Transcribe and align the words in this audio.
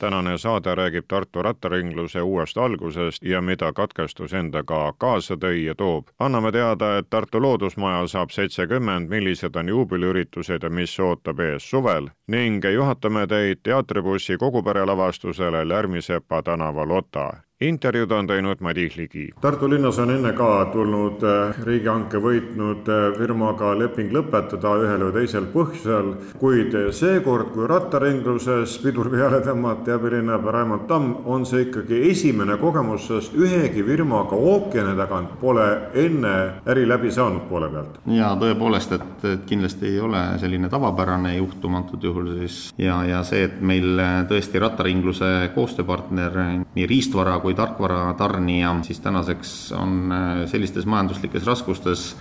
tänane 0.00 0.38
saade 0.38 0.74
räägib 0.74 1.04
Tartu 1.08 1.42
rattaringluse 1.42 2.22
uuest 2.22 2.56
algusest 2.56 3.22
ja 3.22 3.40
mida 3.40 3.72
katkestus 3.72 4.32
endaga 4.32 4.92
kaasa 4.98 5.34
tõi 5.34 5.64
ja 5.64 5.74
toob. 5.74 6.08
anname 6.18 6.52
teada, 6.52 6.96
et 6.98 7.10
Tartu 7.10 7.42
Loodusmaja 7.42 8.06
saab 8.06 8.30
seitsekümmend, 8.30 9.08
millised 9.08 9.56
on 9.56 9.68
juubeliüritused 9.68 10.62
ja 10.62 10.70
mis 10.70 11.00
ootab 11.00 11.40
ees 11.40 11.70
suvel 11.70 12.08
ning 12.26 12.64
juhatame 12.64 13.26
teid 13.26 13.60
teatribussi 13.62 14.36
kogupere 14.36 14.86
lavastusele 14.86 15.68
Lärmisepa 15.68 16.42
tänaval 16.42 16.90
Ota 16.90 17.32
intervjuud 17.60 18.10
on 18.10 18.26
teinud 18.26 18.60
Madis 18.60 18.96
Ligi. 18.96 19.28
Tartu 19.40 19.68
linnas 19.70 19.98
on 19.98 20.10
enne 20.10 20.32
ka 20.32 20.48
tulnud 20.72 21.24
äh, 21.28 21.58
riigihanke 21.66 22.16
võitnud 22.22 22.88
äh, 22.88 23.02
firmaga 23.18 23.74
leping 23.76 24.12
lõpetada 24.16 24.72
ühel 24.80 25.04
või 25.04 25.12
teisel 25.18 25.48
põhjusel, 25.52 26.14
kuid 26.40 26.76
seekord, 26.96 27.50
kui 27.52 27.68
rattaringluses 27.68 28.78
pidur 28.80 29.10
peale 29.12 29.42
tõmmati 29.44 29.92
abilinnapea 29.92 30.54
Raimond 30.56 30.86
Tamm, 30.88 31.10
on 31.28 31.44
see 31.46 31.66
ikkagi 31.66 31.98
esimene 32.10 32.56
kogemus, 32.60 33.04
sest 33.10 33.36
ühegi 33.36 33.84
firmaga 33.84 34.38
ookeani 34.40 34.96
tagant 34.96 35.36
pole 35.42 35.66
enne 36.00 36.34
äri 36.64 36.86
läbi 36.88 37.12
saanud 37.12 37.44
poole 37.50 37.68
pealt. 37.68 38.00
ja 38.08 38.32
tõepoolest, 38.40 38.96
et, 38.96 39.28
et 39.34 39.44
kindlasti 39.48 39.90
ei 39.92 40.00
ole 40.00 40.24
selline 40.40 40.72
tavapärane 40.72 41.34
juhtum 41.36 41.76
antud 41.76 42.08
juhul 42.08 42.32
siis 42.40 42.58
ja, 42.80 43.02
ja 43.04 43.20
see, 43.26 43.44
et 43.50 43.60
meil 43.60 44.00
tõesti 44.32 44.64
rattaringluse 44.64 45.30
koostööpartner 45.54 46.40
nii 46.74 46.88
riistvara 46.88 47.36
kui 47.44 47.49
kui 47.50 47.58
tarkvara 47.58 48.14
tarnija, 48.14 48.76
siis 48.86 49.00
tänaseks 49.02 49.72
on 49.74 50.12
äh, 50.12 50.28
sellistes 50.46 50.86
majanduslikes 50.86 51.46
raskustes, 51.46 52.12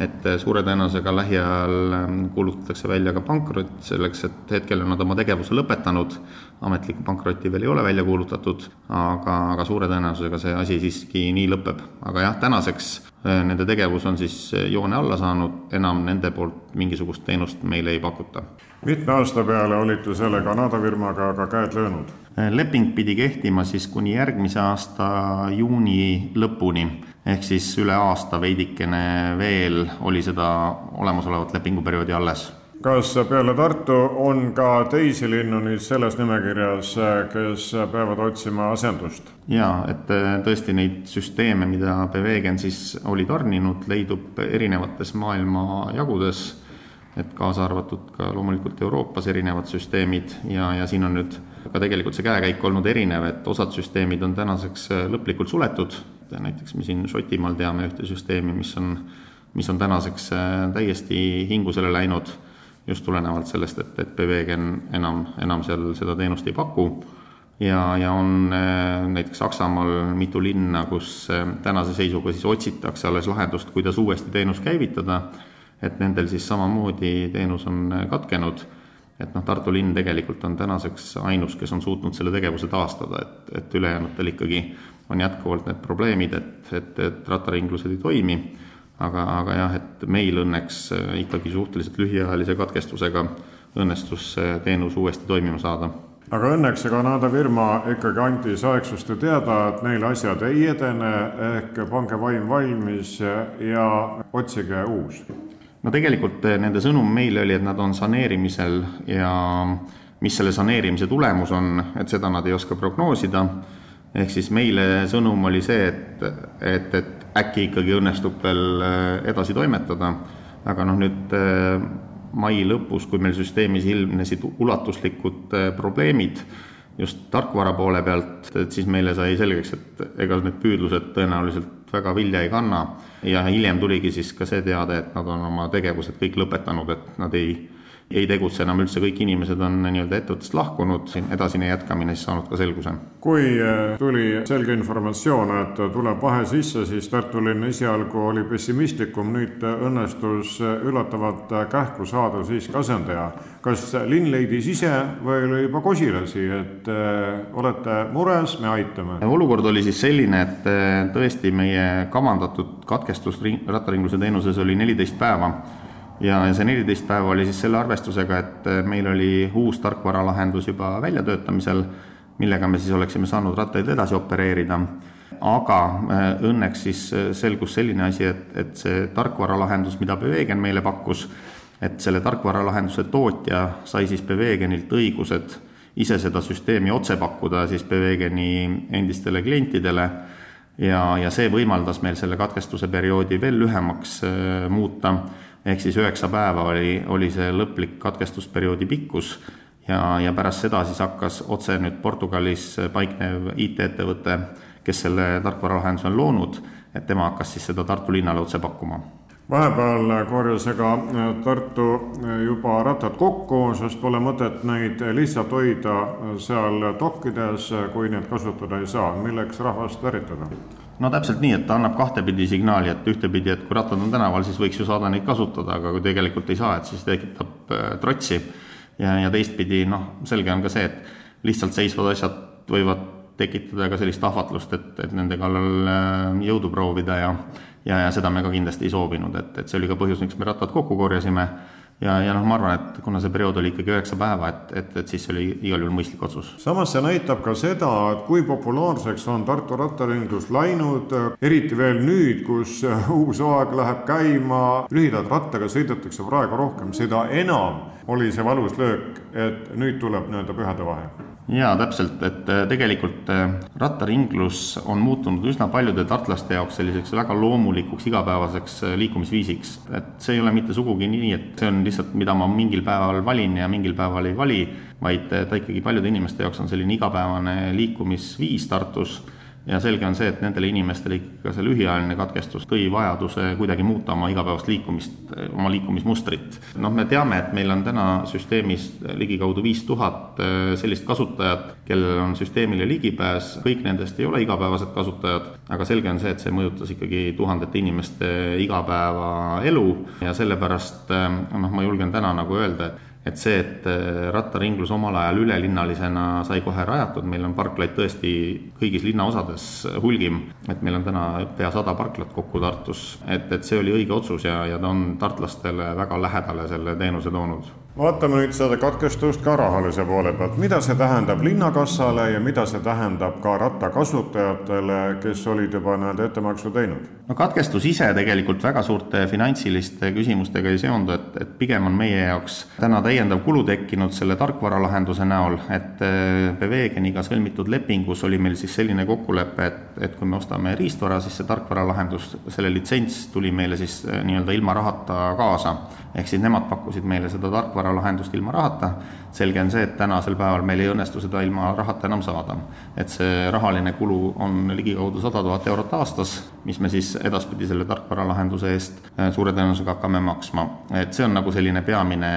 et 0.00 0.26
äh, 0.26 0.38
suure 0.40 0.62
tõenäosusega 0.64 1.12
lähiajal 1.12 1.92
ähm, 1.92 2.20
kuulutatakse 2.32 2.88
välja 2.88 3.12
ka 3.12 3.20
pankrot, 3.26 3.74
selleks 3.84 4.24
et 4.30 4.54
hetkel 4.54 4.80
on 4.80 4.94
nad 4.94 5.02
oma 5.04 5.16
tegevuse 5.18 5.52
lõpetanud, 5.58 6.14
ametlikku 6.64 7.04
pankrotti 7.04 7.52
veel 7.52 7.66
ei 7.66 7.72
ole 7.74 7.84
välja 7.84 8.04
kuulutatud, 8.06 8.64
aga, 8.88 9.34
aga 9.56 9.66
suure 9.68 9.90
tõenäosusega 9.90 10.40
see 10.40 10.54
asi 10.56 10.78
siiski 10.80 11.26
nii 11.36 11.50
lõpeb. 11.52 11.82
aga 12.08 12.24
jah, 12.24 12.38
tänaseks 12.46 12.88
äh, 13.26 13.42
nende 13.44 13.66
tegevus 13.68 14.06
on 14.08 14.16
siis 14.16 14.38
joone 14.72 14.96
alla 14.96 15.18
saanud, 15.20 15.66
enam 15.76 16.00
nende 16.06 16.30
poolt 16.32 16.72
mingisugust 16.80 17.26
teenust 17.28 17.60
meile 17.62 17.92
ei 17.92 18.00
pakuta. 18.00 18.46
mitme 18.86 19.12
aasta 19.18 19.44
peale 19.44 19.76
olite 19.76 20.14
selle 20.14 20.40
Kanada 20.48 20.80
firmaga 20.80 21.34
ka 21.34 21.46
käed 21.46 21.76
löönud? 21.76 22.16
Leping 22.50 22.92
pidi 22.94 23.16
kehtima 23.16 23.64
siis 23.64 23.86
kuni 23.90 24.14
järgmise 24.14 24.60
aasta 24.60 25.08
juuni 25.54 26.30
lõpuni, 26.38 26.86
ehk 27.26 27.42
siis 27.42 27.70
üle 27.82 27.96
aasta 27.96 28.40
veidikene 28.40 29.34
veel 29.38 29.84
oli 30.00 30.22
seda 30.22 30.48
olemasolevat 30.98 31.56
lepinguperioodi 31.58 32.14
alles. 32.16 32.48
Kas 32.82 33.10
peale 33.28 33.54
Tartu 33.58 33.94
on 34.22 34.52
ka 34.54 34.84
teisi 34.90 35.26
linnu 35.26 35.58
nüüd 35.64 35.80
selles 35.82 36.14
nimekirjas, 36.14 36.92
kes 37.32 37.64
peavad 37.90 38.20
otsima 38.22 38.68
asendust? 38.70 39.32
jaa, 39.50 39.82
et 39.90 40.12
äh, 40.14 40.28
tõesti 40.46 40.76
neid 40.78 41.00
süsteeme, 41.10 41.66
mida 41.66 41.96
Bevegen 42.12 42.58
siis 42.62 42.94
oli 43.10 43.26
tarninud, 43.26 43.88
leidub 43.90 44.38
erinevates 44.44 45.10
maailma 45.18 45.90
jagudes, 45.96 46.44
et 47.18 47.34
kaasa 47.34 47.64
arvatud 47.66 48.12
ka 48.14 48.30
loomulikult 48.30 48.78
Euroopas 48.86 49.26
erinevad 49.26 49.66
süsteemid 49.66 50.38
ja, 50.46 50.70
ja 50.78 50.86
siin 50.86 51.08
on 51.08 51.18
nüüd 51.18 51.34
ka 51.72 51.80
tegelikult 51.82 52.16
see 52.16 52.26
käekäik 52.26 52.64
olnud 52.64 52.86
erinev, 52.88 53.26
et 53.28 53.48
osad 53.48 53.72
süsteemid 53.74 54.22
on 54.24 54.34
tänaseks 54.36 54.88
äh, 54.94 55.04
lõplikult 55.10 55.50
suletud, 55.50 55.96
näiteks 56.32 56.74
me 56.76 56.84
siin 56.84 57.06
Šotimaal 57.08 57.56
teame 57.58 57.88
ühte 57.88 58.06
süsteemi, 58.08 58.52
mis 58.56 58.74
on, 58.80 58.94
mis 59.56 59.68
on 59.72 59.80
tänaseks 59.80 60.30
äh, 60.36 60.48
täiesti 60.74 61.20
hingusele 61.50 61.92
läinud, 61.92 62.30
just 62.88 63.04
tulenevalt 63.04 63.50
sellest, 63.50 63.80
et, 63.82 63.98
et 64.04 64.16
Bevegen 64.16 64.70
enam, 64.96 65.26
enam 65.42 65.64
seal 65.66 65.92
seda 65.98 66.16
teenust 66.16 66.46
ei 66.48 66.56
paku. 66.56 66.90
Ja, 67.58 67.96
ja 67.98 68.12
on 68.14 68.52
äh, 68.54 69.04
näiteks 69.10 69.42
Saksamaal 69.42 70.14
mitu 70.14 70.42
linna, 70.42 70.84
kus 70.86 71.26
tänase 71.62 71.94
seisuga 71.96 72.32
siis 72.32 72.46
otsitakse 72.46 73.08
alles 73.08 73.26
lahendust, 73.26 73.70
kuidas 73.74 73.98
uuesti 73.98 74.30
teenus 74.30 74.60
käivitada, 74.62 75.22
et 75.82 75.98
nendel 75.98 76.28
siis 76.30 76.46
samamoodi 76.48 77.30
teenus 77.34 77.66
on 77.66 77.94
katkenud 78.10 78.62
et 79.20 79.34
noh, 79.34 79.44
Tartu 79.44 79.72
linn 79.74 79.94
tegelikult 79.96 80.44
on 80.46 80.56
tänaseks 80.56 81.16
ainus, 81.26 81.56
kes 81.58 81.72
on 81.74 81.82
suutnud 81.82 82.14
selle 82.14 82.32
tegevuse 82.34 82.68
taastada, 82.70 83.22
et, 83.24 83.52
et 83.58 83.74
ülejäänutel 83.74 84.32
ikkagi 84.34 84.62
on 85.08 85.20
jätkuvalt 85.20 85.66
need 85.66 85.80
probleemid, 85.82 86.34
et, 86.38 86.72
et, 86.72 86.98
et 86.98 87.28
rattaringlused 87.28 87.90
ei 87.90 88.00
toimi, 88.02 88.38
aga, 88.98 89.24
aga 89.40 89.56
jah, 89.56 89.78
et 89.80 90.04
meil 90.06 90.42
õnneks 90.44 90.82
äh, 90.94 91.14
ikkagi 91.24 91.54
suhteliselt 91.54 91.98
lühiajalise 91.98 92.58
katkestusega 92.58 93.24
õnnestus 93.78 94.34
see 94.36 94.58
teenus 94.64 94.96
uuesti 94.96 95.26
toimima 95.26 95.58
saada. 95.62 95.90
Aga 96.28 96.52
õnneks 96.58 96.82
see 96.84 96.92
Kanada 96.92 97.30
firma 97.32 97.68
ikkagi 97.88 98.20
andis 98.20 98.64
aegsasti 98.68 99.16
teada, 99.16 99.60
et 99.70 99.84
neil 99.86 100.02
asjad 100.04 100.42
ei 100.44 100.66
edene, 100.74 101.12
ehk 101.54 101.78
pange 101.88 102.20
vaim 102.20 102.50
valmis 102.50 103.16
ja 103.20 103.86
otsige 104.36 104.84
uus 104.84 105.22
no 105.82 105.92
tegelikult 105.94 106.44
eh, 106.48 106.58
nende 106.60 106.82
sõnum 106.82 107.08
meile 107.14 107.44
oli, 107.44 107.56
et 107.58 107.64
nad 107.64 107.78
on 107.82 107.94
saneerimisel 107.96 108.80
ja 109.10 109.32
mis 110.24 110.34
selle 110.34 110.52
saneerimise 110.54 111.06
tulemus 111.10 111.52
on, 111.54 111.78
et 112.00 112.10
seda 112.10 112.30
nad 112.32 112.46
ei 112.46 112.56
oska 112.56 112.76
prognoosida. 112.76 113.44
ehk 114.14 114.30
siis 114.32 114.50
meile 114.50 115.06
sõnum 115.06 115.44
oli 115.44 115.62
see, 115.62 115.86
et, 115.88 116.22
et, 116.60 116.94
et 116.94 117.26
äkki 117.38 117.68
ikkagi 117.68 117.94
õnnestub 117.98 118.42
veel 118.42 118.82
eh, 118.82 119.30
edasi 119.30 119.54
toimetada, 119.54 120.14
aga 120.66 120.84
noh, 120.88 120.98
nüüd 120.98 121.36
eh, 121.36 121.88
mai 122.38 122.64
lõpus, 122.66 123.06
kui 123.08 123.22
meil 123.22 123.34
süsteemis 123.36 123.86
ilmnesid 123.88 124.42
ulatuslikud 124.58 125.54
probleemid 125.76 126.42
just 126.98 127.28
tarkvara 127.30 127.72
poole 127.72 128.02
pealt, 128.02 128.50
et 128.58 128.74
siis 128.74 128.86
meile 128.90 129.14
sai 129.14 129.36
selgeks, 129.38 129.72
et 129.72 130.02
ega 130.24 130.40
need 130.42 130.58
püüdlused 130.60 131.12
tõenäoliselt 131.14 131.77
väga 131.92 132.14
vilja 132.14 132.42
ei 132.42 132.50
kanna. 132.52 132.86
Ja 133.22 133.42
hiljem 133.48 133.80
tuligi 133.80 134.12
siis 134.12 134.32
ka 134.32 134.46
see 134.46 134.62
teade, 134.62 134.98
et 134.98 135.14
nad 135.14 135.26
on 135.26 135.44
oma 135.48 135.68
tegevused 135.72 136.18
kõik 136.20 136.38
lõpetanud, 136.38 136.90
et 136.94 137.18
nad 137.18 137.34
ei 137.34 137.54
ei 138.10 138.24
tegutse 138.26 138.62
enam 138.64 138.80
üldse, 138.80 139.02
kõik 139.02 139.18
inimesed 139.20 139.60
on 139.60 139.82
nii-öelda 139.84 140.16
ettevõttest 140.22 140.54
lahkunud, 140.56 141.10
edasine 141.34 141.68
jätkamine 141.68 142.14
siis 142.16 142.24
saanud 142.24 142.46
ka 142.48 142.56
selguse. 142.56 142.94
kui 143.20 143.58
äh, 143.60 143.98
tuli 144.00 144.40
selge 144.48 144.72
informatsioon, 144.72 145.50
et 145.60 145.82
tuleb 145.92 146.22
vahe 146.22 146.46
sisse, 146.48 146.86
siis 146.88 147.08
Tartu 147.12 147.42
linn 147.44 147.66
esialgu 147.68 148.22
oli 148.30 148.44
pessimistlikum, 148.48 149.32
nüüd 149.36 149.64
õnnestus 149.68 150.56
üllatavat 150.62 151.52
kähku 151.70 152.06
saada 152.06 152.44
siiski 152.44 152.76
asendaja. 152.76 153.30
kas 153.60 153.92
linn 154.06 154.30
leidis 154.30 154.66
ise 154.72 154.92
või 155.24 155.44
oli 155.44 155.62
juba 155.66 155.82
kosilasi, 155.84 156.44
et 156.60 156.88
olete 157.52 157.98
mures, 158.12 158.56
me 158.60 158.70
aitame? 158.72 159.18
olukord 159.26 159.66
oli 159.66 159.82
siis 159.82 160.00
selline, 160.00 160.40
et 160.42 161.12
tõesti 161.12 161.52
meie 161.52 162.06
kavandatud 162.10 162.86
katkestus 162.86 163.42
rattaringluse 163.66 164.18
teenuses 164.18 164.58
oli 164.58 164.78
neliteist 164.78 165.18
päeva 165.18 165.52
ja, 166.20 166.46
ja 166.46 166.54
see 166.54 166.66
neliteist 166.66 167.06
päeva 167.06 167.32
oli 167.32 167.44
siis 167.48 167.60
selle 167.64 167.78
arvestusega, 167.78 168.38
et 168.38 168.70
äh, 168.70 168.80
meil 168.86 169.06
oli 169.06 169.50
uus 169.54 169.80
tarkvaralahendus 169.80 170.68
juba 170.68 170.96
väljatöötamisel, 171.02 171.84
millega 172.38 172.68
me 172.68 172.78
siis 172.78 172.94
oleksime 172.94 173.26
saanud 173.26 173.56
rattaid 173.58 173.88
edasi 173.88 174.14
opereerida. 174.14 174.80
aga 175.40 175.78
äh, 175.84 176.24
õnneks 176.42 176.82
siis 176.82 177.12
äh, 177.12 177.30
selgus 177.32 177.74
selline 177.74 178.08
asi, 178.08 178.24
et, 178.24 178.56
et 178.56 178.76
see 178.76 179.06
tarkvaralahendus, 179.14 180.00
mida 180.00 180.16
Bevegen 180.16 180.58
meile 180.58 180.82
pakkus, 180.82 181.28
et 181.82 182.00
selle 182.00 182.20
tarkvaralahenduse 182.20 183.04
tootja 183.04 183.68
sai 183.84 184.06
siis 184.06 184.22
Bevegenilt 184.22 184.92
õigused 184.92 185.58
ise 185.96 186.18
seda 186.18 186.40
süsteemi 186.40 186.90
otse 186.90 187.16
pakkuda 187.16 187.66
siis 187.66 187.84
Bevegeni 187.84 188.88
endistele 188.90 189.42
klientidele 189.42 190.08
ja, 190.78 191.18
ja 191.18 191.30
see 191.30 191.50
võimaldas 191.50 192.02
meil 192.02 192.16
selle 192.18 192.36
katkestuse 192.36 192.88
perioodi 192.88 193.40
veel 193.40 193.58
lühemaks 193.58 194.20
muuta 194.70 195.14
ehk 195.68 195.82
siis 195.84 195.96
üheksa 196.00 196.30
päeva 196.32 196.64
oli, 196.72 196.96
oli 197.06 197.30
see 197.30 197.50
lõplik 197.52 197.98
katkestusperioodi 198.02 198.88
pikkus 198.88 199.34
ja, 199.88 200.00
ja 200.20 200.32
pärast 200.32 200.64
seda 200.64 200.82
siis 200.88 201.02
hakkas 201.04 201.42
otse 201.48 201.78
nüüd 201.82 202.00
Portugalis 202.02 202.70
paiknev 202.92 203.52
IT-ettevõte, 203.56 204.38
kes 204.84 205.04
selle 205.06 205.28
tarkvaralahenduse 205.44 206.08
on 206.08 206.16
loonud, 206.16 206.60
et 206.94 207.06
tema 207.06 207.28
hakkas 207.30 207.56
siis 207.56 207.70
seda 207.70 207.84
Tartu 207.84 208.12
linnale 208.16 208.44
otse 208.44 208.60
pakkuma 208.62 209.00
vahepeal 209.50 210.10
korjas 210.28 210.66
ega 210.68 210.90
Tartu 211.44 211.86
juba 212.44 212.82
rattad 212.84 213.16
kokku, 213.16 213.62
sest 213.78 214.00
pole 214.00 214.20
mõtet 214.20 214.64
neid 214.68 215.00
lihtsalt 215.16 215.52
hoida 215.56 215.94
seal 216.44 216.90
dokkides, 217.00 217.70
kui 217.94 218.12
neid 218.12 218.28
kasutada 218.28 218.80
ei 218.80 218.86
saa. 218.86 219.14
milleks 219.22 219.60
rahvast 219.60 220.02
väritada? 220.02 220.50
No 220.98 221.10
täpselt 221.10 221.42
nii, 221.42 221.52
et 221.56 221.66
ta 221.68 221.76
annab 221.78 221.96
kahtepidi 221.98 222.48
signaali, 222.50 222.90
et 222.92 223.06
ühtepidi, 223.10 223.52
et 223.54 223.66
kui 223.66 223.76
rattad 223.76 224.00
on 224.00 224.10
tänaval, 224.12 224.46
siis 224.46 224.58
võiks 224.60 224.80
ju 224.80 224.86
saada 224.88 225.10
neid 225.12 225.26
kasutada, 225.26 225.78
aga 225.78 225.92
kui 225.94 226.02
tegelikult 226.04 226.50
ei 226.50 226.58
saa, 226.58 226.78
et 226.78 226.90
siis 226.90 227.04
tekitab 227.06 227.72
äh, 227.74 227.92
trotsi. 228.02 228.40
ja, 228.98 229.14
ja 229.22 229.30
teistpidi 229.30 229.84
noh, 229.86 230.18
selge 230.26 230.52
on 230.52 230.64
ka 230.64 230.72
see, 230.72 230.88
et 230.88 231.46
lihtsalt 231.46 231.76
seisvad 231.76 232.12
asjad 232.12 232.42
võivad 232.68 233.06
tekitada 233.38 233.86
ka 233.92 233.98
sellist 234.00 234.24
ahvatlust, 234.26 234.72
et, 234.74 234.92
et 235.04 235.12
nende 235.14 235.38
kallal 235.38 235.90
äh, 235.94 236.46
jõudu 236.48 236.70
proovida 236.74 237.22
ja 237.22 237.34
ja, 237.88 237.98
ja 238.04 238.10
seda 238.12 238.30
me 238.30 238.42
ka 238.44 238.50
kindlasti 238.52 238.88
ei 238.88 238.92
soovinud, 238.92 239.34
et, 239.38 239.58
et 239.62 239.70
see 239.70 239.78
oli 239.80 239.88
ka 239.90 239.96
põhjus, 239.98 240.20
miks 240.24 240.36
me 240.38 240.48
rattad 240.48 240.72
kokku 240.74 240.96
korjasime 240.98 241.46
ja, 242.00 242.18
ja 242.22 242.34
noh, 242.34 242.44
ma 242.46 242.56
arvan, 242.58 242.78
et 242.78 243.02
kuna 243.02 243.20
see 243.22 243.32
periood 243.34 243.58
oli 243.60 243.72
ikkagi 243.72 243.92
üheksa 243.94 244.18
päeva, 244.18 244.52
et, 244.52 244.72
et, 244.80 244.96
et 245.02 245.10
siis 245.10 245.24
see 245.24 245.34
oli 245.34 245.46
igal 245.66 245.82
juhul 245.82 245.96
mõistlik 245.96 246.22
otsus. 246.28 246.54
samas 246.62 246.92
see 246.94 247.02
näitab 247.04 247.42
ka 247.44 247.54
seda, 247.58 247.90
et 248.14 248.24
kui 248.28 248.44
populaarseks 248.46 249.26
on 249.32 249.46
Tartu 249.48 249.76
rattaringlus 249.80 250.50
läinud, 250.54 251.14
eriti 251.42 251.78
veel 251.78 252.02
nüüd, 252.04 252.44
kus 252.46 252.80
uus 253.20 253.42
hooaeg 253.42 253.74
läheb 253.82 254.02
käima, 254.08 254.64
lühidalt 254.94 255.30
rattaga 255.32 255.70
sõidetakse 255.72 256.26
praegu 256.26 256.60
rohkem, 256.60 256.94
seda 256.96 257.26
enam 257.34 257.97
oli 258.08 258.32
see 258.32 258.44
valus 258.44 258.78
löök, 258.78 259.18
et 259.36 259.74
nüüd 259.76 259.98
tuleb 260.00 260.30
nii-öelda 260.32 260.56
pühade 260.56 260.86
vahe 260.86 261.08
jaa, 261.48 261.72
täpselt, 261.80 262.20
et 262.26 262.50
äh, 262.52 262.62
tegelikult 262.68 263.28
äh, 263.32 263.54
rattaringlus 263.80 264.78
on 264.84 265.00
muutunud 265.00 265.46
üsna 265.48 265.68
paljude 265.72 266.04
tartlaste 266.08 266.58
jaoks 266.58 266.76
selliseks 266.80 267.14
väga 267.16 267.36
loomulikuks 267.36 268.08
igapäevaseks 268.10 268.76
äh, 268.84 268.96
liikumisviisiks. 269.00 269.78
et 269.96 270.10
see 270.20 270.36
ei 270.36 270.42
ole 270.44 270.52
mitte 270.52 270.76
sugugi 270.76 271.08
nii, 271.08 271.32
et 271.36 271.62
see 271.62 271.70
on 271.72 271.80
lihtsalt, 271.86 272.12
mida 272.20 272.36
ma 272.36 272.48
mingil 272.52 272.84
päeval 272.84 273.22
valin 273.24 273.56
ja 273.62 273.68
mingil 273.68 273.96
päeval 273.96 274.28
ei 274.28 274.36
vali, 274.36 274.60
vaid 275.02 275.28
ta 275.30 275.56
ikkagi 275.56 275.80
paljude 275.80 276.10
inimeste 276.10 276.44
jaoks 276.44 276.60
on 276.60 276.68
selline 276.68 276.98
igapäevane 276.98 277.72
liikumisviis 277.76 278.68
Tartus 278.68 279.22
ja 279.68 279.80
selge 279.80 280.06
on 280.06 280.16
see, 280.16 280.30
et 280.32 280.40
nendele 280.42 280.70
inimestele 280.70 281.18
ikkagi 281.18 281.42
ka 281.42 281.52
see 281.52 281.64
lühiajaline 281.66 282.16
katkestus 282.16 282.64
tõi 282.68 282.86
vajaduse 282.92 283.50
kuidagi 283.58 283.84
muuta 283.84 284.14
oma 284.14 284.30
igapäevast 284.32 284.68
liikumist, 284.70 285.32
oma 285.52 285.70
liikumismustrit. 285.72 286.58
noh, 286.80 286.92
me 286.94 287.04
teame, 287.10 287.38
et 287.42 287.52
meil 287.56 287.70
on 287.70 287.84
täna 287.84 288.06
süsteemis 288.30 288.88
ligikaudu 289.20 289.62
viis 289.62 289.84
tuhat 289.88 290.40
äh, 290.40 290.72
sellist 290.80 291.04
kasutajat, 291.08 291.74
kellel 291.88 292.22
on 292.24 292.36
süsteemile 292.38 292.88
ligipääs, 292.88 293.58
kõik 293.64 293.84
nendest 293.84 294.20
ei 294.20 294.28
ole 294.28 294.42
igapäevased 294.46 294.94
kasutajad, 294.94 295.50
aga 295.68 295.88
selge 295.88 296.10
on 296.10 296.22
see, 296.22 296.32
et 296.32 296.44
see 296.44 296.54
mõjutas 296.54 296.94
ikkagi 296.96 297.26
tuhandete 297.36 297.78
inimeste 297.82 298.30
igapäevaelu 298.64 299.86
ja 300.24 300.32
sellepärast 300.36 301.12
äh, 301.12 301.28
noh, 301.52 301.68
ma 301.68 301.84
julgen 301.84 302.14
täna 302.14 302.32
nagu 302.40 302.56
öelda, 302.56 302.88
et 302.88 303.07
et 303.26 303.40
see, 303.40 303.58
et 303.60 303.86
äh, 303.90 304.28
rattaringlus 304.34 304.92
omal 304.94 305.16
ajal 305.20 305.42
ülelinnalisena 305.44 306.44
sai 306.48 306.60
kohe 306.64 306.84
rajatud, 306.86 307.26
meil 307.28 307.44
on 307.48 307.56
parklaid 307.58 307.96
tõesti 307.96 308.32
kõigis 308.78 309.04
linnaosades 309.08 309.66
hulgim, 310.02 310.44
et 310.68 310.82
meil 310.82 311.00
on 311.00 311.08
täna 311.08 311.24
pea 311.58 311.72
sada 311.74 311.96
parklat 311.98 312.32
kokku 312.34 312.62
Tartus, 312.62 313.18
et, 313.26 313.50
et 313.52 313.66
see 313.66 313.80
oli 313.80 313.94
õige 314.00 314.16
otsus 314.16 314.46
ja, 314.48 314.62
ja 314.70 314.78
ta 314.78 314.92
on 314.92 315.18
tartlastele 315.20 315.92
väga 315.98 316.22
lähedale 316.22 316.68
selle 316.70 316.96
teenuse 317.00 317.34
toonud 317.34 317.74
vaatame 317.98 318.42
nüüd 318.42 318.54
seda 318.54 318.76
katkestust 318.78 319.42
ka 319.42 319.56
rahalise 319.58 320.04
poole 320.06 320.32
pealt, 320.38 320.58
mida 320.60 320.78
see 320.84 320.94
tähendab 320.98 321.42
linnakassale 321.42 322.28
ja 322.30 322.40
mida 322.40 322.64
see 322.70 322.80
tähendab 322.84 323.40
ka 323.42 323.56
rattakasutajatele, 323.58 324.98
kes 325.22 325.46
olid 325.50 325.74
juba 325.74 325.96
nii-öelda 325.98 326.28
ettemaksu 326.28 326.70
teinud? 326.74 327.08
no 327.28 327.34
katkestus 327.36 327.84
ise 327.90 328.06
tegelikult 328.14 328.62
väga 328.64 328.82
suurte 328.86 329.24
finantsiliste 329.30 330.12
küsimustega 330.14 330.70
ei 330.72 330.78
seondu, 330.80 331.16
et, 331.18 331.40
et 331.42 331.50
pigem 331.58 331.90
on 331.90 331.98
meie 331.98 332.22
jaoks 332.22 332.60
täna 332.78 333.02
täiendav 333.04 333.42
kulu 333.44 333.64
tekkinud 333.68 334.14
selle 334.16 334.38
tarkvaralahenduse 334.38 335.26
näol, 335.28 335.58
et 335.74 336.02
äh, 336.06 337.26
sõlmitud 337.28 337.68
lepingus 337.68 338.22
oli 338.24 338.38
meil 338.38 338.54
siis 338.56 338.78
selline 338.78 339.04
kokkulepe, 339.06 339.66
et, 339.66 340.02
et 340.06 340.16
kui 340.16 340.28
me 340.28 340.38
ostame 340.38 340.76
riistvara, 340.78 341.18
siis 341.20 341.36
see 341.40 341.50
tarkvaralahendus, 341.50 342.36
selle 342.48 342.70
litsents 342.72 343.26
tuli 343.34 343.50
meile 343.52 343.76
siis 343.76 344.04
äh, 344.06 344.22
nii-öelda 344.24 344.54
ilma 344.54 344.78
rahata 344.78 345.32
kaasa. 345.36 345.76
Ehk 346.18 346.28
siis 346.28 346.42
nemad 346.42 346.66
pakkusid 346.70 347.06
meile 347.06 347.30
seda 347.30 347.50
tarkvara 347.50 347.68
tarkvaralahendust 347.68 348.34
ilma 348.34 348.52
rahata, 348.52 348.90
selge 349.38 349.60
on 349.62 349.70
see, 349.72 349.84
et 349.86 349.96
tänasel 349.98 350.36
päeval 350.38 350.64
meil 350.66 350.82
ei 350.82 350.90
õnnestu 350.92 351.22
seda 351.22 351.40
ilma 351.46 351.72
rahata 351.76 352.08
enam 352.08 352.22
saada. 352.22 352.56
et 352.96 353.08
see 353.08 353.50
rahaline 353.54 353.92
kulu 353.98 354.34
on 354.44 354.72
ligikaudu 354.76 355.20
sada 355.22 355.42
tuhat 355.42 355.66
eurot 355.66 355.92
aastas, 355.94 356.32
mis 356.64 356.80
me 356.80 356.90
siis 356.92 357.14
edaspidi 357.24 357.66
selle 357.66 357.86
tarkvaralahenduse 357.88 358.72
eest 358.74 359.00
äh, 359.18 359.30
suure 359.34 359.52
tõenäosusega 359.56 359.94
hakkame 359.96 360.20
maksma. 360.20 360.66
et 361.00 361.14
see 361.14 361.24
on 361.26 361.34
nagu 361.34 361.52
selline 361.54 361.82
peamine 361.86 362.30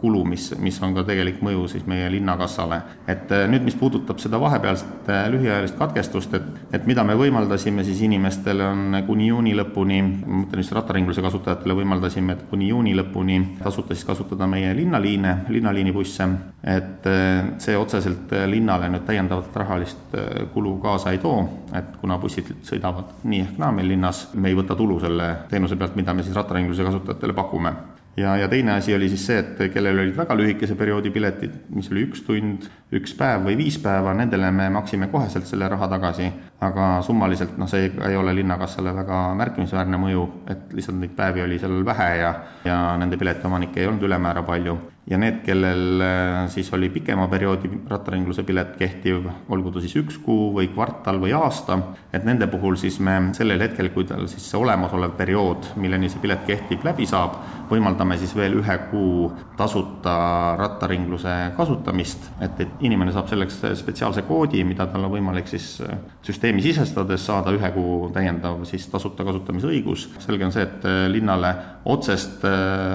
kulu, 0.00 0.24
mis, 0.24 0.50
mis 0.58 0.80
on 0.82 0.94
ka 0.94 1.04
tegelik 1.08 1.40
mõju 1.42 1.66
siis 1.74 1.86
meie 1.90 2.10
linnakassale. 2.12 2.80
et 3.08 3.32
äh, 3.32 3.46
nüüd, 3.50 3.64
mis 3.64 3.78
puudutab 3.80 4.22
seda 4.22 4.40
vahepealset 4.40 5.08
äh, 5.08 5.26
lühiajalist 5.32 5.78
katkestust, 5.78 6.34
et, 6.34 6.48
et 6.72 6.86
mida 6.86 7.04
me 7.04 7.16
võimaldasime 7.18 7.84
siis 7.86 8.02
inimestele, 8.06 8.66
on 8.66 9.02
kuni 9.06 9.30
juuni 9.30 9.56
lõpuni, 9.56 10.02
ma 10.02 10.42
mõtlen 10.44 10.64
just 10.64 10.76
rattaringluse 10.76 11.22
kasutajatele 11.24 11.78
võimaldasime, 11.82 12.36
et 12.36 12.46
kuni 12.50 12.70
juuni 12.70 12.94
lõpuni 12.98 13.40
tasuta 13.62 13.94
siis 13.94 14.06
kasutada 14.08 14.46
meie 14.50 14.74
linna 14.76 14.90
linnaliine, 14.90 15.36
linnaliinibusse, 15.48 16.26
et 16.62 17.06
eh, 17.06 17.52
see 17.62 17.76
otseselt 17.76 18.32
eh, 18.36 18.46
linnale 18.50 18.90
nüüd 18.92 19.06
täiendavat 19.08 19.56
rahalist 19.62 20.16
eh, 20.18 20.42
kulu 20.54 20.76
kaasa 20.82 21.14
ei 21.14 21.22
too, 21.22 21.38
et 21.76 21.96
kuna 22.00 22.18
bussid 22.20 22.52
sõidavad 22.66 23.24
nii 23.24 23.46
ehk 23.46 23.62
naa 23.62 23.72
meil 23.76 23.88
linnas, 23.94 24.28
me 24.34 24.52
ei 24.52 24.58
võta 24.58 24.76
tulu 24.76 25.00
selle 25.00 25.30
teenuse 25.50 25.78
pealt, 25.80 25.96
mida 25.96 26.14
me 26.14 26.26
siis 26.26 26.36
rattaringluse 26.36 26.84
kasutajatele 26.86 27.36
pakume. 27.36 27.74
Ja, 28.16 28.36
ja 28.36 28.48
teine 28.48 28.72
asi 28.72 28.94
oli 28.94 29.08
siis 29.08 29.22
see, 29.26 29.38
et 29.38 29.60
kellel 29.72 29.98
olid 30.02 30.16
väga 30.16 30.34
lühikese 30.36 30.74
perioodi 30.76 31.12
piletid, 31.14 31.54
mis 31.72 31.88
oli 31.92 32.02
üks 32.08 32.24
tund, 32.26 32.66
üks 32.92 33.14
päev 33.16 33.46
või 33.46 33.54
viis 33.56 33.78
päeva, 33.80 34.12
nendele 34.18 34.50
me 34.52 34.66
maksime 34.74 35.06
koheselt 35.12 35.46
selle 35.48 35.68
raha 35.70 35.88
tagasi, 35.88 36.26
aga 36.60 36.90
summaliselt 37.06 37.54
noh, 37.58 37.70
see 37.70 37.86
ei 38.08 38.18
ole 38.18 38.34
linnakassale 38.36 38.92
väga 38.98 39.22
märkimisväärne 39.38 40.00
mõju, 40.02 40.26
et 40.50 40.74
lihtsalt 40.74 40.98
neid 40.98 41.14
päevi 41.16 41.46
oli 41.46 41.60
seal 41.62 41.84
vähe 41.86 42.10
ja, 42.18 42.34
ja 42.66 42.80
nende 43.00 43.16
piletiomanikke 43.20 43.80
ei 43.80 43.92
olnud 43.92 44.10
ülemäära 44.10 44.42
palju 44.42 44.76
ja 45.08 45.18
need, 45.18 45.40
kellel 45.44 46.00
äh, 46.00 46.48
siis 46.52 46.68
oli 46.72 46.90
pikema 46.92 47.26
perioodi 47.28 47.70
rattaringluse 47.88 48.42
pilet 48.44 48.74
kehtiv, 48.78 49.24
olgu 49.48 49.72
ta 49.72 49.80
siis 49.80 49.96
üks 49.96 50.18
kuu 50.20 50.50
või 50.54 50.68
kvartal 50.70 51.20
või 51.22 51.32
aasta, 51.36 51.78
et 52.12 52.26
nende 52.28 52.46
puhul 52.50 52.76
siis 52.80 53.00
me 53.00 53.16
sellel 53.36 53.62
hetkel, 53.64 53.90
kui 53.94 54.04
tal 54.08 54.28
siis 54.30 54.44
see 54.50 54.60
olemasolev 54.60 55.16
periood, 55.16 55.72
milleni 55.80 56.10
see 56.12 56.20
pilet 56.22 56.44
kehtib, 56.46 56.84
läbi 56.84 57.08
saab, 57.08 57.38
võimaldame 57.70 58.18
siis 58.20 58.34
veel 58.36 58.58
ühe 58.60 58.76
kuu 58.90 59.30
tasuta 59.56 60.14
rattaringluse 60.60 61.34
kasutamist, 61.56 62.30
et, 62.44 62.60
et 62.66 62.84
inimene 62.86 63.14
saab 63.14 63.30
selleks 63.32 63.62
spetsiaalse 63.80 64.26
koodi, 64.28 64.62
mida 64.68 64.86
tal 64.90 65.08
on 65.08 65.14
võimalik 65.16 65.48
siis 65.48 65.72
äh, 65.86 65.96
süsteemi 66.26 66.62
sisestades 66.64 67.24
saada 67.26 67.56
ühe 67.56 67.72
kuu 67.72 68.12
täiendav 68.14 68.66
siis 68.68 68.86
tasuta 68.92 69.24
kasutamisõigus. 69.24 70.10
selge 70.20 70.44
on 70.44 70.52
see, 70.52 70.68
et 70.68 70.84
äh, 70.84 71.02
linnale 71.08 71.54
otsest 71.90 72.44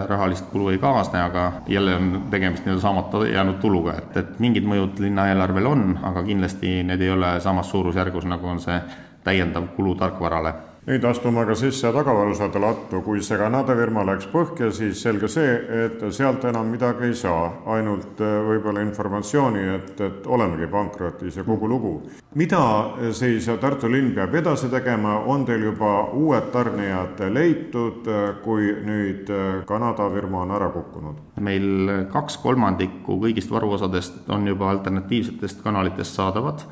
rahalist 0.08 0.46
kulu 0.52 0.70
ei 0.70 0.78
kaasne, 0.78 1.18
aga 1.26 1.46
jälle 1.68 1.95
on 1.96 2.28
tegemist 2.32 2.66
nii-öelda 2.66 2.84
saamata 2.84 3.24
jäänud 3.28 3.60
tuluga, 3.64 3.98
et, 4.00 4.22
et 4.22 4.40
mingid 4.44 4.68
mõjud 4.68 5.02
linnaeelarvel 5.08 5.72
on, 5.72 5.84
aga 6.04 6.24
kindlasti 6.28 6.78
need 6.88 7.02
ei 7.02 7.12
ole 7.16 7.36
samas 7.44 7.72
suurusjärgus, 7.74 8.28
nagu 8.30 8.48
on 8.54 8.64
see 8.64 8.80
täiendav 9.26 9.72
kulu 9.76 9.96
tarkvarale. 10.00 10.54
Nüüd 10.86 11.02
astume 11.10 11.40
aga 11.42 11.56
sisse 11.58 11.90
tagavarusade 11.90 12.60
lattu, 12.62 13.00
kui 13.02 13.24
see 13.26 13.40
Kanada 13.42 13.74
firma 13.74 14.04
läks 14.06 14.28
põhja, 14.30 14.68
siis 14.70 15.00
selge 15.02 15.26
see, 15.34 15.56
et 15.86 16.04
sealt 16.14 16.46
enam 16.46 16.70
midagi 16.70 17.08
ei 17.08 17.16
saa, 17.18 17.48
ainult 17.74 18.22
äh, 18.22 18.36
võib-olla 18.46 18.84
informatsiooni, 18.86 19.64
et, 19.80 19.96
et 20.06 20.28
olemegi 20.30 20.70
pankrotis 20.70 21.40
ja 21.42 21.48
kogu 21.48 21.72
lugu. 21.72 21.96
Mida 22.36 22.62
siis 23.16 23.48
Tartu 23.62 23.90
linn 23.92 24.12
peab 24.16 24.36
edasi 24.36 24.70
tegema, 24.72 25.18
on 25.26 25.46
teil 25.48 25.64
juba 25.70 25.92
uued 26.14 26.50
tarnijad 26.54 27.22
leitud, 27.32 28.10
kui 28.44 28.74
nüüd 28.86 29.32
Kanada 29.68 30.10
firma 30.14 30.44
on 30.44 30.52
ära 30.58 30.72
kukkunud? 30.74 31.22
meil 31.46 31.94
kaks 32.12 32.38
kolmandikku 32.44 33.20
kõigist 33.24 33.52
varuosadest 33.52 34.30
on 34.34 34.48
juba 34.48 34.70
alternatiivsetest 34.72 35.64
kanalitest 35.64 36.20
saadavad 36.20 36.68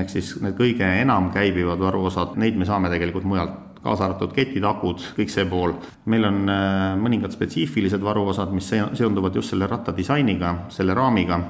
ehk 0.00 0.12
siis 0.12 0.36
need 0.40 0.56
kõige 0.56 0.86
enam 1.02 1.30
käibivad 1.34 1.80
varuosad, 1.82 2.36
neid 2.40 2.56
me 2.56 2.66
saame 2.68 2.90
tegelikult 2.92 3.26
mujalt, 3.28 3.58
kaasa 3.82 4.06
arvatud 4.06 4.32
ketid, 4.36 4.64
akud, 4.64 5.02
kõik 5.16 5.32
see 5.32 5.44
pool. 5.50 5.74
meil 6.06 6.24
on 6.28 6.40
mõningad 7.02 7.34
spetsiifilised 7.34 8.02
varuosad, 8.02 8.52
mis 8.54 8.70
seonduvad 8.70 9.36
just 9.36 9.52
selle 9.52 9.68
ratta 9.68 9.94
disainiga, 9.96 10.54
selle 10.72 10.94
raamiga, 10.94 11.40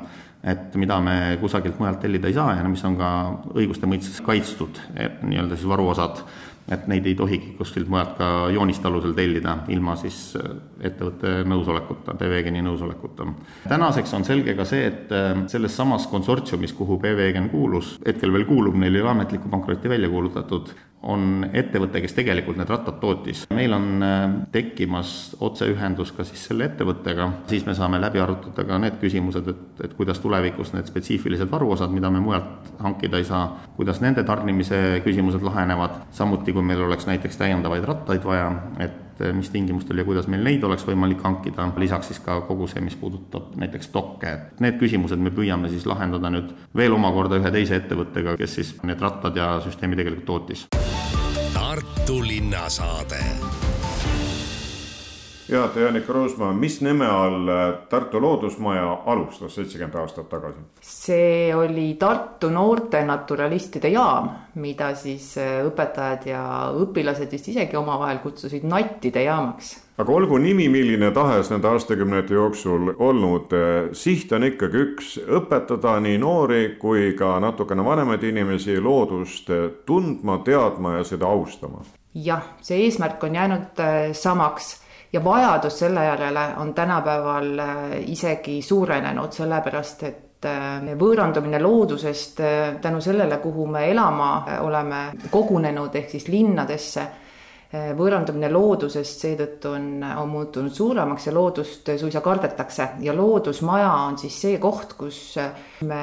et 0.43 0.75
mida 0.75 0.99
me 1.01 1.37
kusagilt 1.41 1.79
mujalt 1.79 2.01
tellida 2.03 2.29
ei 2.29 2.35
saa 2.35 2.57
ja 2.59 2.65
mis 2.69 2.83
on 2.85 2.97
ka 2.99 3.11
õiguste 3.55 3.87
mõistes 3.87 4.19
kaitstud, 4.27 4.81
nii-öelda 5.23 5.59
siis 5.59 5.69
varuosad 5.71 6.25
et 6.71 6.87
neid 6.91 7.07
ei 7.07 7.15
tohigi 7.19 7.55
kuskilt 7.59 7.89
mujalt 7.91 8.15
ka 8.19 8.29
jooniste 8.55 8.87
alusel 8.89 9.15
tellida 9.17 9.57
ilma 9.75 9.97
siis 10.01 10.21
äh, 10.39 10.55
ettevõtte 10.91 11.43
nõusolekuta, 11.49 12.15
PVGeni 12.19 12.63
nõusolekuta. 12.65 13.27
tänaseks 13.69 14.15
on 14.19 14.25
selge 14.29 14.55
ka 14.59 14.67
see, 14.69 14.87
et 14.93 15.13
äh, 15.13 15.45
selles 15.53 15.77
samas 15.77 16.07
konsortsiumis, 16.13 16.77
kuhu 16.79 17.01
PVGen 17.03 17.51
kuulus, 17.51 17.97
hetkel 18.07 18.33
veel 18.33 18.47
kuulub, 18.49 18.79
neil 18.79 18.95
ei 18.95 19.05
ole 19.05 19.15
ametlikku 19.17 19.51
pankrotti 19.53 19.91
välja 19.91 20.11
kuulutatud, 20.13 20.75
on 21.03 21.47
ettevõte, 21.53 22.01
kes 22.03 22.15
tegelikult 22.15 22.59
need 22.61 22.71
rattad 22.71 23.01
tootis. 23.03 23.45
meil 23.55 23.73
on 23.75 24.05
äh, 24.07 24.21
tekkimas 24.55 25.35
otseühendus 25.43 26.13
ka 26.15 26.25
siis 26.25 26.45
selle 26.47 26.69
ettevõttega, 26.71 27.29
siis 27.51 27.67
me 27.67 27.75
saame 27.75 28.01
läbi 28.01 28.23
arutada 28.23 28.65
ka 28.67 28.79
need 28.79 29.01
küsimused, 29.03 29.49
et, 29.51 29.65
et 29.89 29.97
kuidas 29.99 30.23
tulevikus 30.23 30.73
need 30.77 30.87
spetsiifilised 30.87 31.51
varuosad, 31.51 31.91
mida 31.91 32.11
me 32.11 32.23
mujalt 32.23 32.73
hankida 32.83 33.19
ei 33.19 33.27
saa, 33.27 33.45
kuidas 33.77 34.01
nende 34.05 34.23
tarnimise 34.27 35.03
küsimused 35.05 35.43
lahenevad, 35.43 36.05
samuti 36.53 36.61
kui 36.61 36.63
meil 36.63 36.83
oleks 36.85 37.07
näiteks 37.07 37.37
täiendavaid 37.37 37.85
rattaid 37.85 38.25
vaja, 38.25 38.53
et 38.79 39.21
mis 39.33 39.51
tingimustel 39.51 39.99
ja 39.99 40.05
kuidas 40.05 40.27
meil 40.29 40.43
neid 40.43 40.63
oleks 40.65 40.85
võimalik 40.85 41.23
hankida, 41.23 41.73
lisaks 41.77 42.09
siis 42.09 42.21
ka 42.21 42.41
kogu 42.47 42.67
see, 42.67 42.81
mis 42.81 42.97
puudutab 42.97 43.55
näiteks 43.57 43.91
dokke, 43.93 44.33
et 44.33 44.61
need 44.61 44.79
küsimused 44.81 45.19
me 45.19 45.31
püüame 45.31 45.71
siis 45.71 45.87
lahendada 45.87 46.31
nüüd 46.31 46.53
veel 46.77 46.93
omakorda 46.93 47.39
ühe 47.41 47.51
teise 47.51 47.77
ettevõttega, 47.77 48.37
kes 48.37 48.55
siis 48.55 48.75
need 48.83 49.01
rattad 49.01 49.37
ja 49.37 49.61
süsteemi 49.65 49.97
tegelikult 49.97 50.27
tootis. 50.27 50.67
Tartu 51.55 52.23
linnasaade 52.23 53.23
juhataja 55.53 55.87
Janik 55.87 56.09
Roosmaa, 56.09 56.53
mis 56.53 56.81
nime 56.81 57.07
all 57.07 57.51
Tartu 57.89 58.21
Loodusmaja 58.23 59.03
alustas 59.07 59.55
seitsekümmend 59.55 59.95
aastat 60.01 60.29
tagasi? 60.29 60.65
see 60.81 61.55
oli 61.55 61.95
Tartu 61.99 62.51
noorte 62.51 63.05
naturalistide 63.05 63.89
jaam, 63.93 64.29
mida 64.55 64.93
siis 64.99 65.33
äh, 65.41 65.61
õpetajad 65.67 66.27
ja 66.29 66.43
õpilased 66.83 67.31
vist 67.33 67.49
isegi 67.53 67.77
omavahel 67.77 68.21
kutsusid 68.25 68.67
nattide 68.69 69.25
jaamaks. 69.25 69.73
aga 69.99 70.13
olgu 70.13 70.39
nimi 70.39 70.69
milline 70.73 71.11
tahes 71.15 71.51
nende 71.53 71.69
aastakümnete 71.69 72.35
jooksul 72.35 72.93
olnud, 72.99 73.55
äh, 73.57 73.89
siht 73.93 74.33
on 74.33 74.49
ikkagi 74.49 74.85
üks, 74.87 75.15
õpetada 75.23 75.99
nii 76.03 76.19
noori 76.19 76.63
kui 76.81 77.13
ka 77.19 77.39
natukene 77.41 77.85
vanemaid 77.85 78.23
inimesi 78.29 78.79
loodust 78.81 79.51
äh, 79.51 79.69
tundma, 79.87 80.41
teadma 80.45 80.99
ja 80.99 81.09
seda 81.09 81.31
austama. 81.31 81.85
jah, 82.15 82.45
see 82.61 82.85
eesmärk 82.85 83.25
on 83.25 83.35
jäänud 83.35 83.85
samaks 84.13 84.82
ja 85.13 85.25
vajadus 85.25 85.79
selle 85.79 86.05
järele 86.05 86.49
on 86.57 86.75
tänapäeval 86.75 87.59
äh, 87.59 87.69
isegi 88.07 88.63
suurenenud, 88.63 89.33
sellepärast 89.33 90.03
et 90.09 90.45
äh, 90.49 90.93
võõrandumine 90.99 91.61
loodusest 91.63 92.41
äh, 92.41 92.77
tänu 92.81 93.01
sellele, 93.01 93.39
kuhu 93.39 93.67
me 93.67 93.87
elama 93.91 94.33
oleme 94.61 95.05
kogunenud, 95.31 95.95
ehk 95.95 96.11
siis 96.11 96.29
linnadesse 96.29 97.07
võõrandumine 97.73 98.51
loodusest 98.53 99.23
seetõttu 99.25 99.71
on, 99.73 99.87
on 100.05 100.29
muutunud 100.29 100.75
suuremaks 100.77 101.27
ja 101.27 101.33
loodust 101.35 101.89
suisa 102.01 102.21
kardetakse 102.21 102.89
ja 103.01 103.15
loodusmaja 103.17 103.93
on 104.09 104.19
siis 104.21 104.37
see 104.45 104.59
koht, 104.61 104.93
kus 104.99 105.21
me 105.89 106.03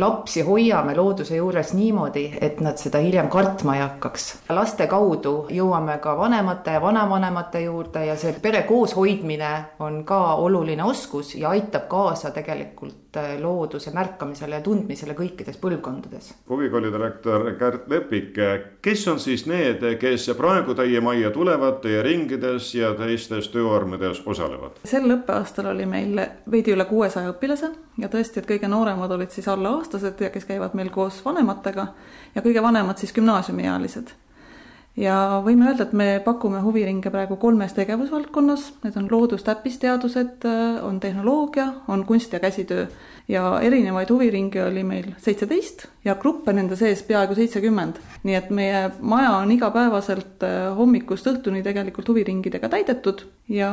lapsi 0.00 0.44
hoiame 0.46 0.96
looduse 0.96 1.36
juures 1.36 1.74
niimoodi, 1.76 2.24
et 2.40 2.62
nad 2.64 2.80
seda 2.80 3.02
hiljem 3.04 3.28
kartma 3.32 3.76
ei 3.76 3.84
hakkaks. 3.84 4.28
laste 4.56 4.88
kaudu 4.88 5.34
jõuame 5.52 5.98
ka 6.00 6.16
vanemate 6.18 6.78
ja 6.78 6.82
vanavanemate 6.82 7.66
juurde 7.66 8.06
ja 8.06 8.16
see 8.16 8.32
pere 8.42 8.64
kooshoidmine 8.68 9.52
on 9.84 10.02
ka 10.08 10.24
oluline 10.40 10.84
oskus 10.84 11.34
ja 11.36 11.52
aitab 11.52 11.88
kaasa 11.92 12.30
tegelikult 12.32 13.01
Äh, 13.01 13.01
looduse 13.40 13.90
märkamisele 13.94 14.54
ja 14.54 14.60
tundmisele 14.64 15.14
kõikides 15.14 15.58
põlvkondades. 15.60 16.32
huvikooli 16.48 16.92
direktor 16.92 17.44
Kärt 17.58 17.88
Lepik, 17.90 18.38
kes 18.82 19.08
on 19.08 19.20
siis 19.20 19.46
need, 19.46 19.84
kes 20.00 20.30
praegu 20.36 20.74
teie 20.74 21.00
majja 21.00 21.30
tulevad, 21.30 21.80
teie 21.82 22.02
ringides 22.02 22.74
ja 22.74 22.94
teistes 22.94 23.48
töövormides 23.52 24.22
osalevad? 24.26 24.80
sel 24.84 25.10
õppeaastal 25.16 25.70
oli 25.74 25.86
meil 25.86 26.24
veidi 26.50 26.72
üle 26.72 26.84
kuuesaja 26.88 27.34
õpilase 27.34 27.72
ja 27.98 28.08
tõesti, 28.08 28.40
et 28.40 28.48
kõige 28.48 28.68
nooremad 28.68 29.10
olid 29.10 29.30
siis 29.30 29.48
allaaastased 29.48 30.20
ja 30.20 30.30
kes 30.30 30.48
käivad 30.48 30.74
meil 30.74 30.90
koos 30.90 31.24
vanematega 31.24 31.86
ja 32.34 32.42
kõige 32.42 32.62
vanemad 32.62 32.98
siis 32.98 33.12
gümnaasiumiealised 33.12 34.16
ja 34.96 35.40
võime 35.44 35.70
öelda, 35.70 35.86
et 35.86 35.94
me 35.96 36.06
pakume 36.24 36.60
huviringe 36.64 37.10
praegu 37.12 37.38
kolmes 37.40 37.72
tegevusvaldkonnas, 37.76 38.66
need 38.84 38.96
on 39.00 39.08
loodus, 39.10 39.44
täppisteadused, 39.46 40.46
on 40.84 41.00
tehnoloogia, 41.00 41.68
on 41.88 42.04
kunst 42.08 42.32
ja 42.32 42.40
käsitöö. 42.40 42.86
ja 43.28 43.60
erinevaid 43.62 44.10
huviringe 44.10 44.64
oli 44.64 44.82
meil 44.84 45.12
seitseteist 45.22 45.86
ja 46.04 46.14
gruppe 46.14 46.52
nende 46.52 46.76
sees 46.76 47.02
peaaegu 47.02 47.34
seitsekümmend. 47.34 48.00
nii 48.22 48.34
et 48.34 48.50
meie 48.50 48.90
maja 49.00 49.30
on 49.36 49.52
igapäevaselt 49.52 50.42
äh, 50.42 50.76
hommikust 50.76 51.26
õhtuni 51.26 51.62
tegelikult 51.62 52.08
huviringidega 52.08 52.68
täidetud 52.68 53.24
ja 53.48 53.70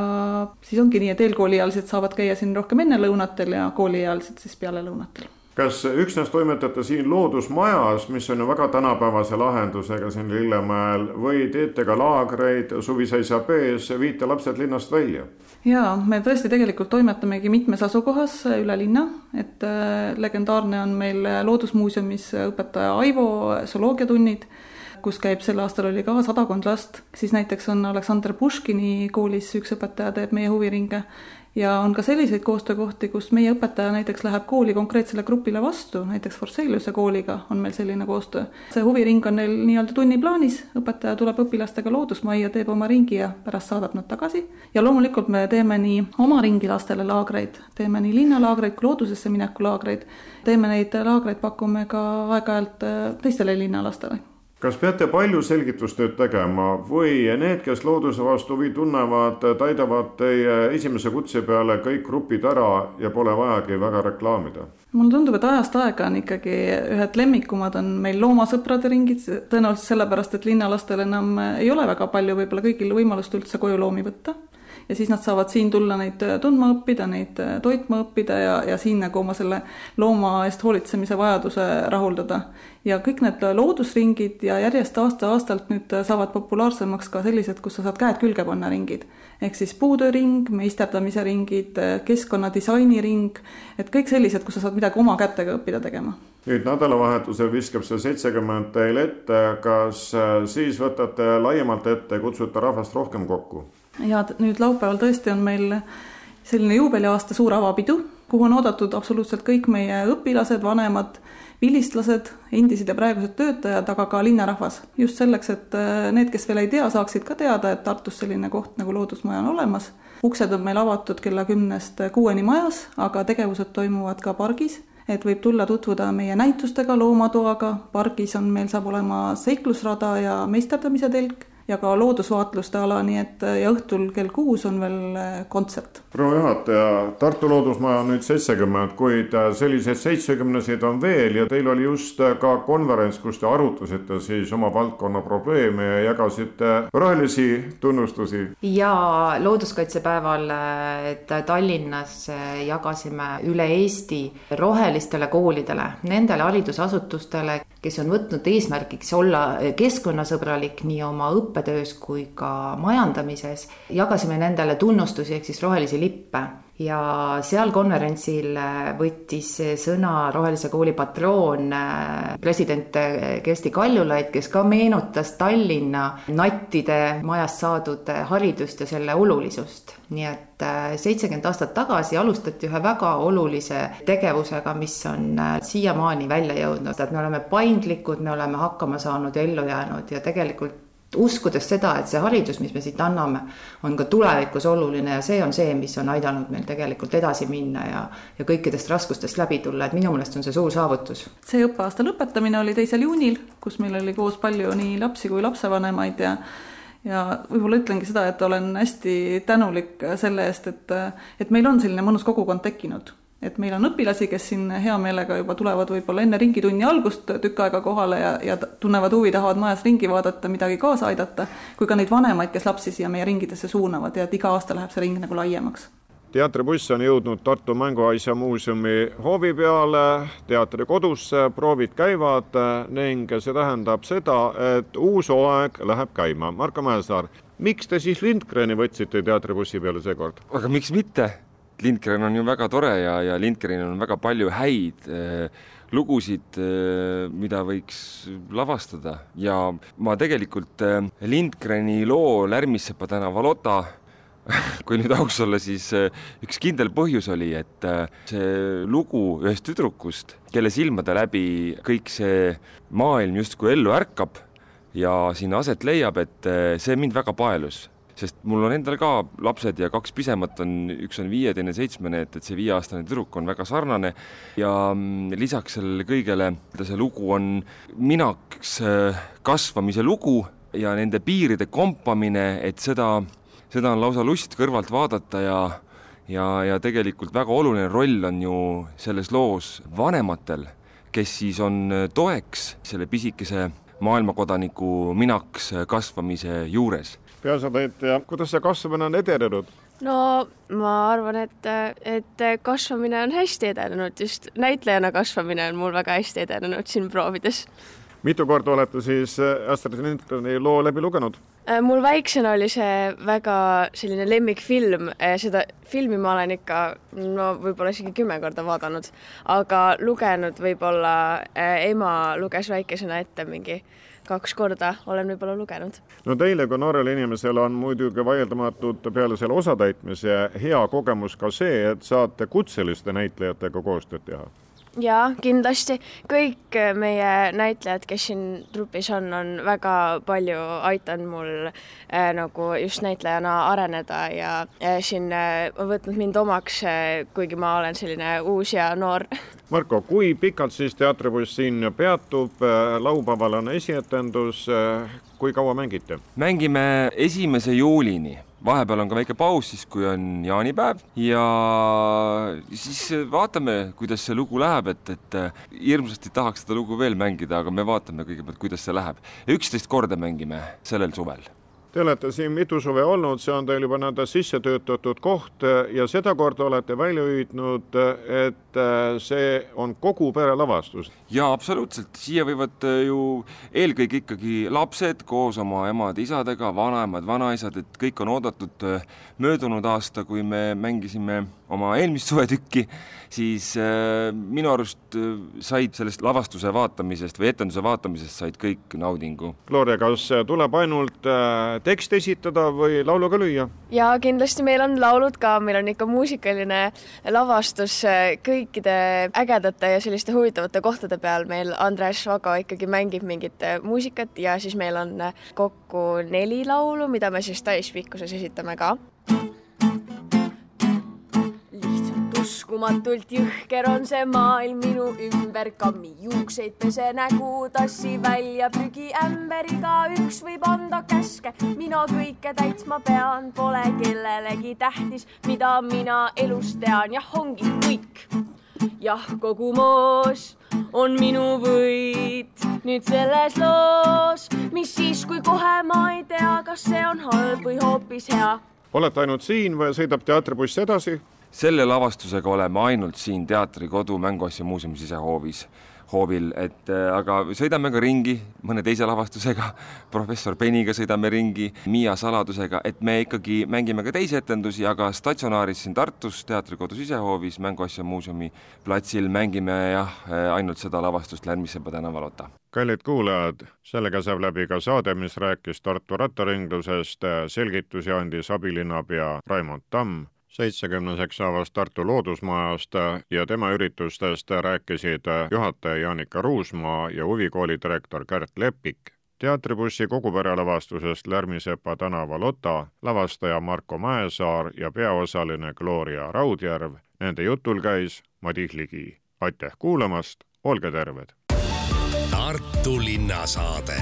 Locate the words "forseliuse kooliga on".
36.38-37.58